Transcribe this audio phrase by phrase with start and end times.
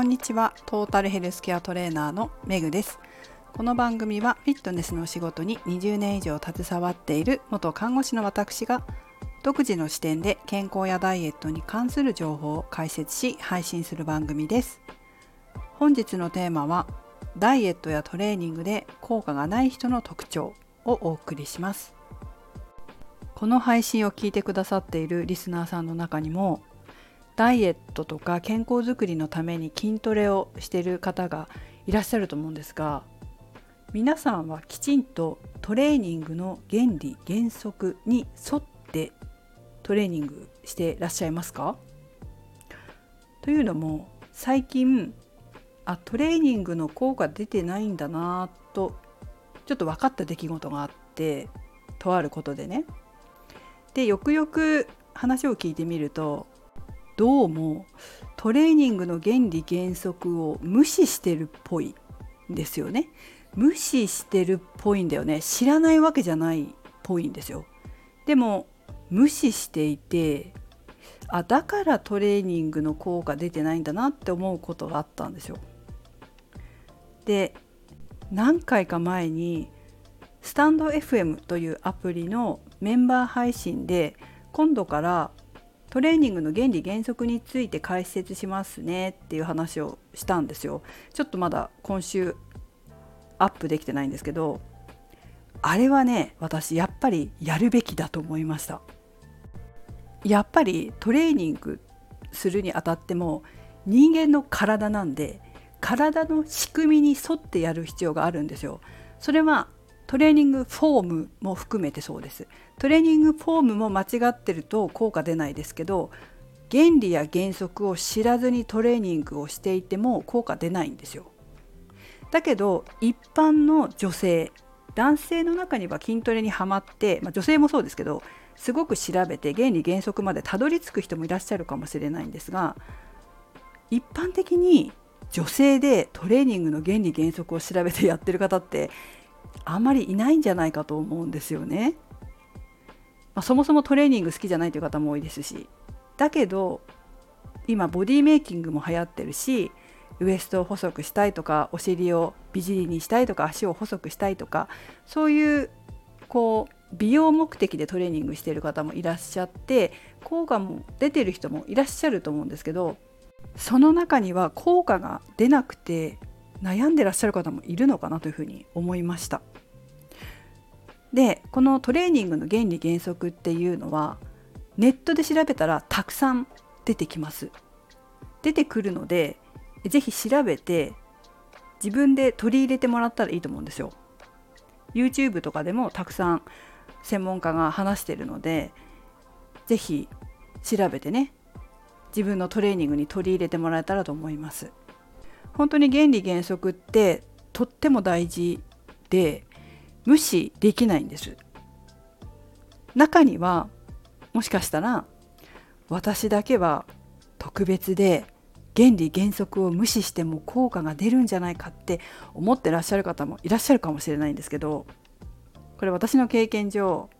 [0.00, 0.54] こんにちは。
[0.64, 2.98] トータルヘルスケアトレーナーのメグです。
[3.52, 8.82] この番組はフィットネスの仕事に20年以上携わっている元看護師の私が
[9.42, 14.80] 独自の視点で健康やダイエットに関する情報を解説し配信する番組です。
[15.74, 16.86] 本日のテーマは
[17.36, 20.54] ダイエットやトレーニングで効果がない人の特徴
[20.86, 21.92] をお送りします。
[23.34, 26.62] この配信を聞いてくださっているリスナーさんの中にも
[27.40, 31.48] ダイエットとか健康づくりのために筋トレをしている方が
[31.86, 33.02] いらっしゃると思うんですが
[33.94, 39.12] 皆さんはきちんとトレーニングの原理原則に沿って
[39.82, 41.76] トレーニングしてらっしゃいますか？
[43.40, 45.14] というのも最近
[45.86, 48.98] あトレーニングの効果出てないんだなと
[49.64, 51.48] ちょっと分かった出来事があって
[51.98, 52.84] とあることでね。
[53.94, 56.46] でよくよく話を聞いてみると
[57.20, 57.84] どうも
[58.38, 61.94] トレーニングの原理原則を無視してるっぽい
[62.50, 63.10] んですよね。
[63.54, 66.66] 無視してるっぽいんだよね知らないわけじゃないっ
[67.02, 67.66] ぽいんですよ。
[68.24, 68.68] でも
[69.10, 70.54] 無視していて
[71.28, 75.58] あだからトレーニングの効果出てないんだなって思うことがあったんですよ。
[77.26, 77.52] で
[78.32, 79.68] 何回か前に
[80.40, 84.16] スタンド FM というアプリのメンバー配信で
[84.52, 85.30] 今度から
[85.90, 90.82] トレーニングの原理原則について解説しますねっていう話をしたんですよ。
[91.12, 92.36] ちょっとまだ今週
[93.38, 94.60] アップできてないんですけど
[95.62, 98.80] あれはね私やっぱりやるべきだと思いました。
[100.24, 101.80] やっぱりトレーニング
[102.30, 103.42] するにあたっても
[103.86, 105.40] 人間の体なんで
[105.80, 108.80] 体の仕組みに沿ってやる必要があるんですよ。
[109.18, 109.68] それは
[110.10, 112.48] トレーニングフォームも含めてそうです。
[112.80, 116.10] トレーニングフォームも間違ってると効果出ないですけど
[116.68, 121.30] 原理や原則を知らずにトレーニングをしていても効果出ないんですよ。
[122.32, 124.50] だけど一般の女性
[124.96, 128.24] 男性の中には筋トレにはまって、まあ、女性もそうですけど
[128.56, 132.74] すごく調べて原理原則までたどり着く人もいらっしゃるかもしれないんですが
[133.92, 134.90] 一般的に
[135.30, 138.90] 女性でトレーニングの原理原則を調べてやってる方って
[139.64, 141.94] あんまりいないんじゃないかと思うんですよね。
[143.34, 145.68] まあ、そもそもトレーニング好きじゃないという方も多いですし
[146.16, 146.80] だけど
[147.68, 149.70] 今ボディメイキングも流行ってるし
[150.18, 154.68] ウエストを細くしたいとかお尻を美尻にしたいとか足を細くしたいとか
[155.06, 155.70] そういう
[156.28, 159.92] こう美容目的でトレーニングしている方もいらっしゃって
[160.24, 162.96] 効果も出てる人もいらっしゃると思うんですけど
[163.56, 166.18] その中には効果が出なくて
[166.62, 169.40] 悩んでらっしゃる方もいるのかなというふうに思いました。
[171.12, 174.18] でこのトレーニングの原理原則っていうのは
[174.76, 176.46] ネットで調べたらたくさん
[176.84, 177.50] 出てきます。
[178.42, 179.36] 出てくるので
[179.84, 180.92] 是非調べて
[181.82, 183.92] 自分で取り入れてもらったらいいと思うんですよ。
[184.94, 186.42] YouTube とかでもたくさん
[187.02, 188.72] 専門家が話してるので
[189.66, 190.08] 是非
[190.62, 191.32] 調べてね
[192.08, 194.72] 自分のトレーニングに取り入れてもらえたらと思います。
[195.54, 197.22] 本当に原理原則って
[197.52, 198.60] とっても大事
[199.10, 199.44] で
[200.04, 201.36] 無視できないんです。
[202.94, 203.68] 中には
[204.32, 205.04] もしかしたら
[205.88, 206.84] 私だけは
[207.38, 208.24] 特別で
[208.76, 212.00] 原理原則を無視しても効果が出るんじゃないかって
[212.34, 214.86] 思ってらっしゃる方もいらっしゃるかもしれないんですけど
[215.78, 217.10] これ私の経験上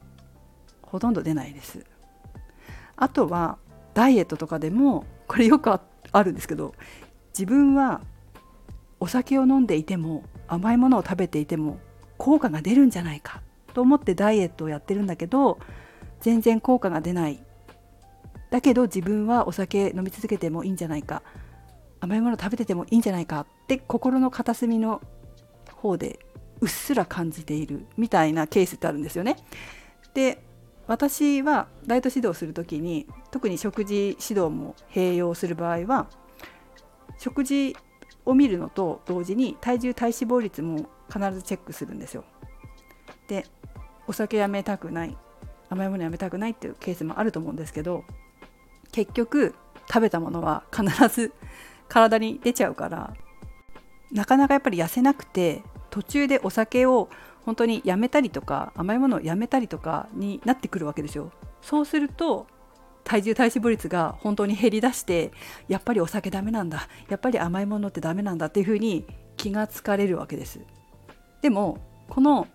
[0.83, 1.85] ほとんど出ないです。
[2.97, 3.59] あとは
[3.95, 6.75] ダイエットとかでもこれよくあるんですけど
[7.33, 8.03] 自分は
[9.01, 11.79] お酒を飲んでいても甘いものを食べていても
[12.19, 13.41] 効果が出るんじゃないか
[13.73, 15.59] と思ってダイエットをやってるんだけど
[16.21, 17.43] 全然効果が出ない
[18.51, 21.23] だけど自分はお酒飲み続けてもいいんじゃないか
[22.01, 25.01] 甘いもの食べててもいいんじゃないかって心の片隅の
[25.73, 26.19] 方で
[26.61, 29.37] うっすら感じているみたいなケースってあるんですよね。
[30.15, 30.43] で
[30.87, 36.09] 私はダイエット指導する時に特に食事指導も併用する場合は
[37.19, 37.77] 食事
[38.25, 42.25] を見るのと同時に体重体脂肪率も必ずチェックするんですよ。
[43.29, 43.47] で
[44.07, 45.17] お酒やめたくない
[45.69, 48.05] 甘いものやめたくないっていうケースもあると思うんですけど
[48.91, 49.55] 結局
[49.89, 51.33] 食べたものは必ず
[51.89, 53.15] 体に出ちゃうから
[54.13, 57.09] なかなかやっぱり痩せなくて途中でお酒を
[57.45, 61.33] 本当にやめたりとか甘いものをやめたりとかになってくるわけですよ。
[61.63, 62.47] そうすると
[63.11, 65.33] 体重体脂肪率が本当に減りだして
[65.67, 66.87] やっぱりお酒ダメなんだ。
[67.09, 69.05] やっぱり甘いものってダメなんだっていうふうに
[69.37, 70.61] 気がつかれるわけです。
[71.43, 71.79] でも
[72.09, 72.47] この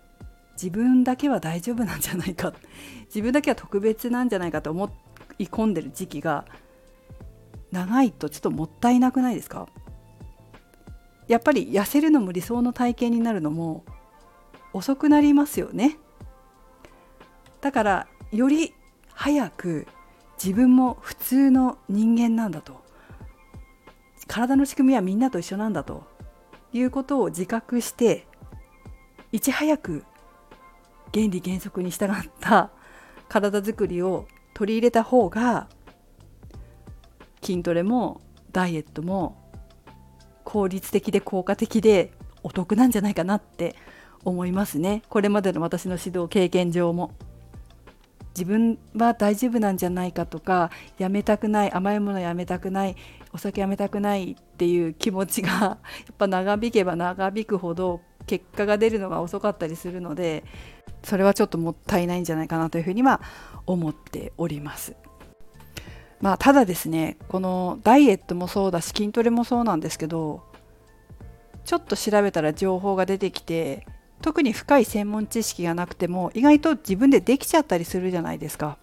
[0.54, 2.54] 自分だけは大丈夫なんじゃないか。
[3.13, 4.90] 自分だけは特別なんじゃないかと思
[5.40, 6.46] い込んでる時期が
[7.74, 9.68] 長いとちょっともったいなくないですか？
[11.28, 13.84] やっぱり痩せるのも理想の体型になるのも
[14.72, 15.98] 遅くなりますよね。
[17.60, 18.74] だからより
[19.12, 19.86] 早く
[20.41, 22.83] 自分も普通の人間なんだと。
[24.27, 26.03] 体の仕組みはみんなと一緒なんだと
[26.73, 28.25] いうことを自覚して
[29.31, 30.03] いち早く
[31.13, 32.71] 原理原則に従った
[33.29, 35.67] 体づくりを取り入れた方が
[37.43, 38.21] 筋トレも
[38.51, 39.37] ダイエットも
[40.43, 42.11] 効率的で効果的で
[42.43, 43.75] お得なんじゃないかなって
[44.23, 45.03] 思いますね。
[45.09, 47.11] これまでの私の指導経験上も。
[48.35, 52.97] 自分は大丈夫なんじゃないかとかやめたくない甘いものやめたくない
[53.31, 55.77] お酒やめたくないっていう気持ちが や
[56.11, 60.43] っぱ長引けば長引くほど結果が出るのが遅かったりするので
[61.03, 63.21] それはちょっともったいないんじゃないかなというふうには
[63.65, 64.95] 思っております。
[66.21, 70.43] まあ、ただですねこのダイエットもそうだし筋トレもそうなんですけど
[71.65, 73.85] ちょっと調べたら情報が出てきて
[74.25, 78.80] 特に深い専門知識がなくても意外と自分でできちゃったりするじゃないですか。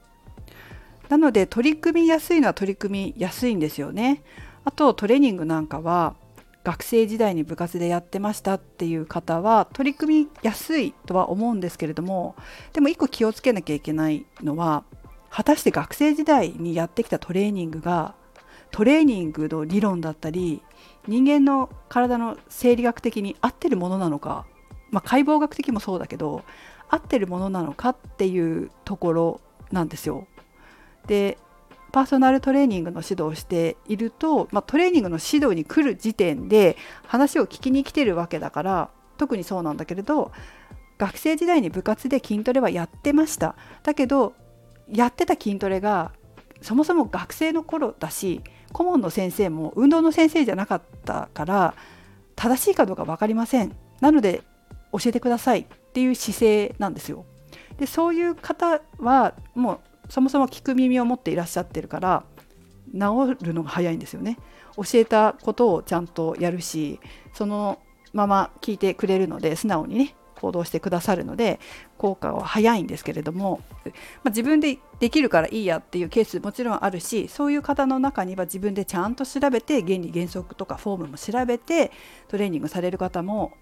[1.09, 4.23] なので取り組みやすいのは取り組みやすいんですよね。
[4.65, 6.15] あとトレーニングなんかは
[6.63, 12.37] 学生時代に部活でやってましたっていう方は取り組みやすいとは思うんですけれども
[12.73, 14.85] でも一個気をつけなきゃいけないのは
[15.29, 18.15] 果たして学生時代にやってきたトレーニングが
[18.71, 20.63] トレーニングの理論だったり
[21.09, 24.47] 人間の体の生理学的に合ってるものなのか、
[24.93, 26.45] まあ、解剖学的もそうだけど
[26.89, 29.41] 合ってるものなのかっていうところ
[29.73, 30.29] なんですよ。
[31.09, 31.39] で
[31.91, 40.33] パーソナルトレーニングの指導をしていると、まあ、トレーニングの指導に来る時点で話を聞きに来てるわけだから特にそうなんだけれど
[40.97, 44.33] 学生時代に部活で筋トレはやってましただけど
[44.89, 46.13] やってた筋トレが
[46.63, 48.41] そもそも学生の頃だし
[48.73, 51.75] 顧問の先生も運動の先生じゃなかったから
[52.37, 54.43] 正しいかどうか分かりませんなので
[54.93, 57.25] 教えてくださいっていう姿勢なんですよ。
[57.79, 62.25] でそういう方はもうそもそも聞く耳を持っていらっしゃってるから
[62.93, 64.39] 治るのが早いんですよね。
[64.77, 67.01] 教えたことをちゃんとやるし
[67.33, 67.79] その
[68.13, 71.61] まま聞いてくれるので素直にね行動してくださるので
[71.99, 73.93] 効果は早いんですけれども、ま
[74.27, 81.93] あ、自分でできるからいいやっていうケースもちろんあるしそういう方の中には自分でちゃんと調べて原理原則とかフォームも調べて
[82.29, 83.53] トレーニングされる方も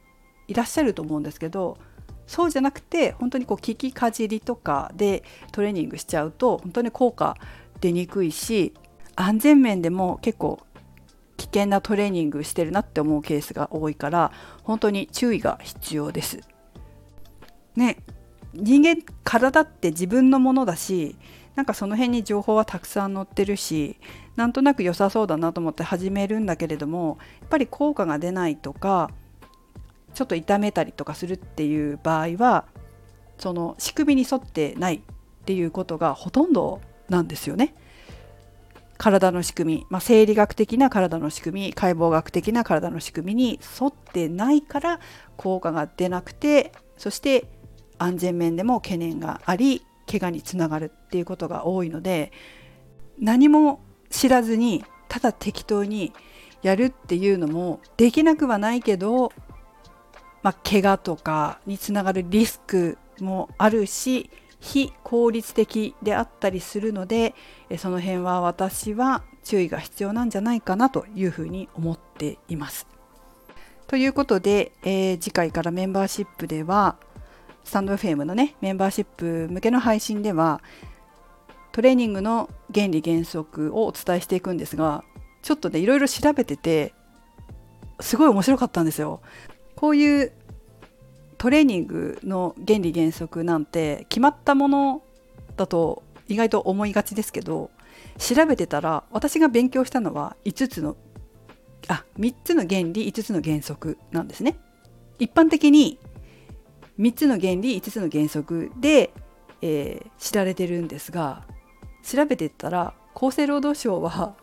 [0.51, 1.79] いらっしゃると思うんですけど
[2.27, 7.37] そうじゃなくて本当にこう聞きかじりとかでトレーニングしちゃうと本当に効果
[7.81, 8.75] 出にくいし
[9.15, 10.61] 安全面でも結構
[11.37, 14.33] 危険なトレーニングしてるなって思うケースが多いから
[14.65, 16.41] 本当に注意が必要です。
[17.77, 17.97] ね
[18.53, 21.17] 人間体って自分のものだし
[21.55, 23.97] なんかその辺に情報はたくさん載ってるし
[24.35, 29.11] なんとなく良さそうだなと思って始めるんだけれどもやっぱり効果が出ないとか
[30.15, 32.67] ちょっと痛めたりとかするっていう場合は
[33.39, 35.01] その仕組みに沿ってないっ
[35.45, 37.75] ていうことがほとんどなんですよね。
[38.99, 45.01] 体の仕組み、まあ、生理学的な体の仕組み解剖学的な体の仕組みに沿ってないから
[45.39, 47.47] 効果が出なくてそして
[47.97, 52.31] 安全面でも懸念があり怪我につながるっていうことが多いので
[53.19, 53.81] 何も
[54.11, 56.13] 知らずにただ適当に
[56.63, 59.33] やるっていうのもできなくはないけど
[60.43, 64.31] まあ、怪我とかにつながるリスクもあるし
[64.61, 67.35] 非効率的であったりするので
[67.79, 72.87] その辺は私は注意が必要なんじゃないかなというふうに思っています。
[73.87, 76.97] ということで、えー、次回からメンバーシップでは
[77.65, 80.63] スタンド FM のねメンバーシップ向けの配信では
[81.73, 85.03] トレーニングの原理原則をお伝えしていくんですが
[85.43, 86.95] ちょっとねいろいろ調べてて
[88.01, 89.21] すごい面白かったんですよ。
[89.81, 90.33] こういう
[91.39, 95.03] トレーニングの原理原則なんて決まったもの
[95.57, 97.71] だと意外と思いがちですけど
[98.19, 100.99] 調べてたら私が勉強したのは5つの
[101.89, 104.59] あ3つの原理5つの原則なんですね。
[105.19, 105.99] 一般的に
[106.99, 109.15] 3つの原理5つの原則で、
[109.63, 111.45] えー、知られてるんですが
[112.03, 114.35] 調べてたら厚生労働省は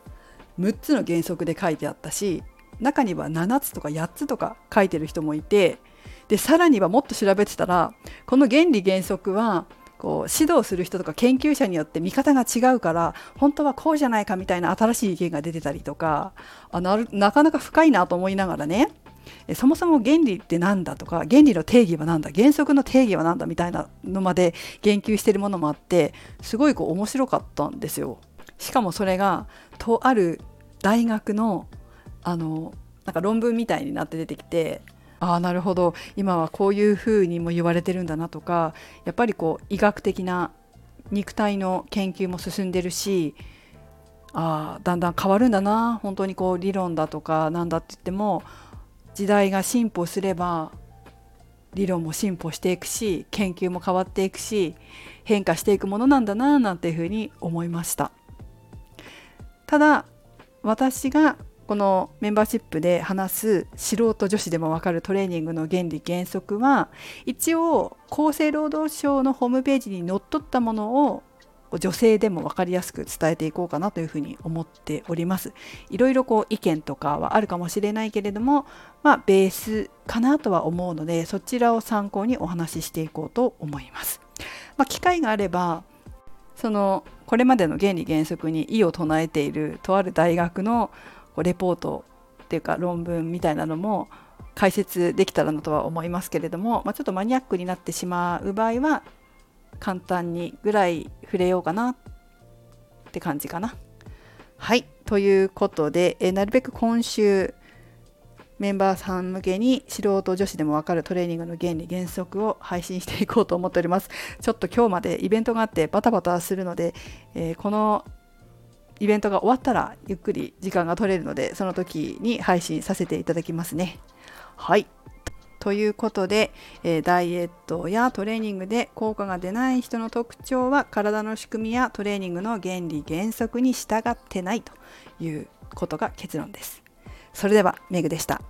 [0.59, 2.41] 6つの原則で書いてあったし
[2.79, 5.79] 中には7つとか8つとか書いてる人もいて
[6.27, 7.93] でさらにはもっと調べてたら
[8.25, 9.65] この原理原則は
[9.97, 16.33] こう指導する人とか研究者によって見方が違うから本当はこうじゃないかみたいな新しい意見が出てたりとか
[16.71, 18.91] あななかなか深いなと思いながらね
[19.55, 28.19] そもそも原理って何だとか原理の定義は何だ原則の定義は何だみたいなのまで言及してるものもあってすごいこう面白かったんですよ。
[28.57, 30.41] しかもそれがとある
[30.81, 31.67] 大学の
[32.23, 32.73] あの
[33.05, 34.81] なんか論文みたいになって出てきて
[35.19, 35.93] ああなるほど。
[36.15, 38.73] 今はこういうふうにも言われてるんだなとか
[39.05, 40.51] やっぱりこう医学的な
[41.11, 43.35] 肉体の研究も進んでるし
[44.33, 48.43] あだんだん変わるんだな本当にこう理論だとかなんだって言っても
[49.15, 50.71] 時代が進歩すれば
[51.73, 54.75] 理論も進歩していくし研究も変わっていくし
[55.23, 58.11] 変化していくものなんだななんていうふうに思いました。
[59.65, 60.05] ただ
[60.63, 61.35] 私が
[61.67, 66.87] このメンバーシップで話す素人女子でも分かるトレーニングの原理原則は
[67.25, 71.23] 一応厚生労働省のホームページにのっとったものを
[71.77, 75.51] 女性でも分かりやすく伝えていこうかなというふうに思っております。
[75.89, 78.65] いろいろこう意見とかはあるかもしれないけれども、
[79.03, 84.21] まあ、ベースかなとは思うのでそちらを参考にお話ししていこうと思います。
[84.77, 85.83] まあ、機会があれば
[86.55, 90.89] そのこれまでの原理原則に異を唱えているとある大学の
[91.43, 92.05] レポート
[92.43, 94.07] っていうか論文みたいなのも
[94.55, 99.03] 解説できたらなとは思いますけれども、まあ、ちょっとマニアックになってしまう場合は
[99.79, 101.95] 簡単にぐらい触れようかなっ
[103.11, 103.75] て感じかな。
[104.57, 107.53] はいということで、えなるべく今週
[108.59, 114.09] メンバーさん向けに素人女子でも分かるトレーニングの原理原則を配信していこうと思っております。
[114.41, 116.95] ちょっと今日までイベントがあってバタバタするので、
[117.35, 118.03] えー、この
[118.99, 123.99] イベントが終わったらゆっくり時間が取れるのでその時に配信させていただきますね。
[124.55, 124.87] はい
[125.59, 134.71] ということで、えー、ダイエットやトレーニングで効果が出ない人の特徴は体の仕組みやトレーニングの原理原則に従ってないと
[135.19, 136.83] いうことが結論です。
[137.33, 138.41] それではメグでした。